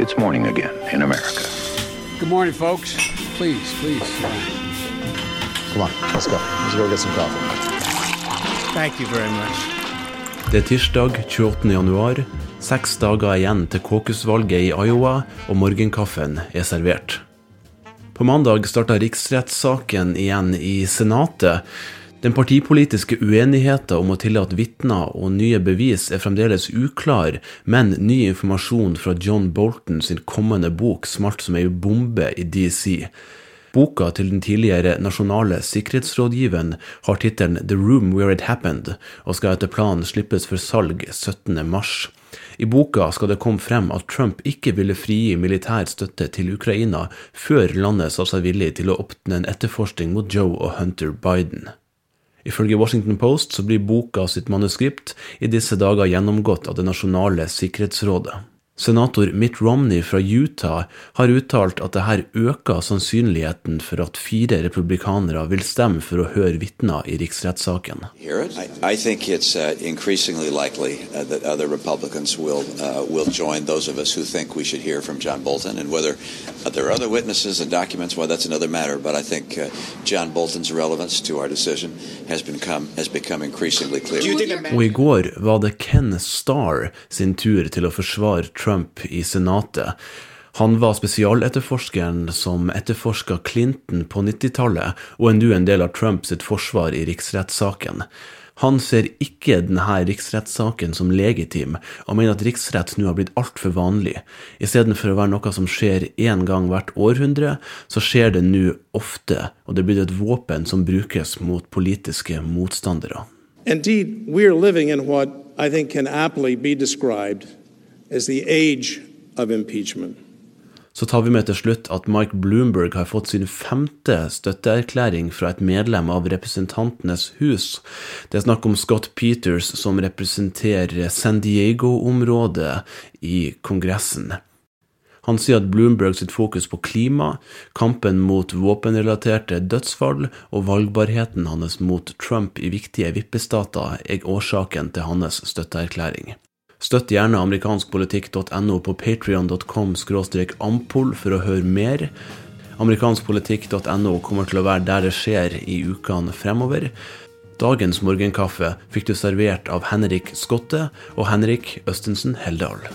[0.00, 1.44] It's morning again in America.
[2.18, 2.96] Good morning, folks.
[3.36, 4.10] Please, please.
[5.72, 6.38] Come on, let's go.
[6.40, 7.36] Let's go get some coffee.
[8.72, 9.56] Thank you very much.
[10.50, 11.72] Det er tirsdag 28.
[11.72, 12.24] januar.
[12.60, 17.20] Seks dager igjen til caucusvalget i Iowa, og morgenkaffen er servert.
[18.16, 21.60] På mandag starta riksrettssaken igjen i Senatet.
[22.20, 28.26] Den partipolitiske uenigheten om å tillate vitner og nye bevis er fremdeles uklar, men ny
[28.28, 33.08] informasjon fra John Bolton sin kommende bok smalt som ei bombe i DC.
[33.72, 36.76] Boka til den tidligere nasjonale sikkerhetsrådgiveren
[37.08, 41.56] har tittelen The Room Where It Happened, og skal etter planen slippes for salg 17.
[41.64, 42.10] mars.
[42.60, 47.06] I boka skal det komme frem at Trump ikke ville frigi militær støtte til Ukraina
[47.32, 51.70] før landet sa seg villig til å åpne en etterforskning mot Joe og Hunter Biden.
[52.50, 57.46] Ifølge Washington Post så blir boka sitt manuskript i disse dager gjennomgått av Det nasjonale
[57.48, 58.49] sikkerhetsrådet.
[58.80, 65.42] Senator Mitt Romney fra Utah har uttalt at dette øker sannsynligheten for at fire republikanere
[65.50, 68.06] vil stemme for å høre vitner i riksrettssaken.
[68.16, 69.52] I, I think it's
[69.84, 72.64] increasingly likely that other Republicans will
[73.10, 76.16] will join those of us who think we should hear from John Bolton, and whether
[76.72, 78.96] there are other witnesses and documents, well, that's another matter.
[78.98, 79.68] But I think uh,
[80.04, 84.22] John Bolton's relevance to our decision has become has become increasingly clear.
[84.72, 88.69] Og i går var det Ken Starr sin tur til å forsvare Trump
[89.08, 89.96] i Senatet.
[90.58, 96.34] Han var spesialetterforskeren som etterforska Clinton på 90-tallet, og er nå en del av Trumps
[96.42, 98.02] forsvar i riksrettssaken.
[98.60, 103.72] Han ser ikke denne riksrettssaken som legitim, og mener at riksrett nå har blitt altfor
[103.72, 104.18] vanlig.
[104.60, 107.56] Istedenfor å være noe som skjer én gang hvert århundre,
[107.88, 113.24] så skjer det nå ofte, og det blir et våpen som brukes mot politiske motstandere.
[113.64, 114.28] Indeed,
[120.92, 125.52] Så tar vi med til slutt at Mike Bloomberg har fått sin femte støtteerklæring fra
[125.54, 127.78] et medlem av Representantenes hus.
[128.28, 132.82] Det er snakk om Scott Peters, som representerer San Diego-området
[133.22, 134.34] i Kongressen.
[135.28, 137.36] Han sier at Bloomberg sitt fokus på klima,
[137.78, 145.06] kampen mot våpenrelaterte dødsfall og valgbarheten hans mot Trump i viktige vippestater er årsaken til
[145.06, 146.34] hans støtteerklæring.
[146.80, 149.92] Støtt gjerne amerikanskpolitikk.no på patrion.com
[150.64, 152.06] ampoll for å høre mer.
[152.80, 156.88] Amerikanskpolitikk.no kommer til å være der det skjer i ukene fremover.
[157.60, 162.88] Dagens morgenkaffe fikk du servert av Henrik Skotte og Henrik Østensen Heldal.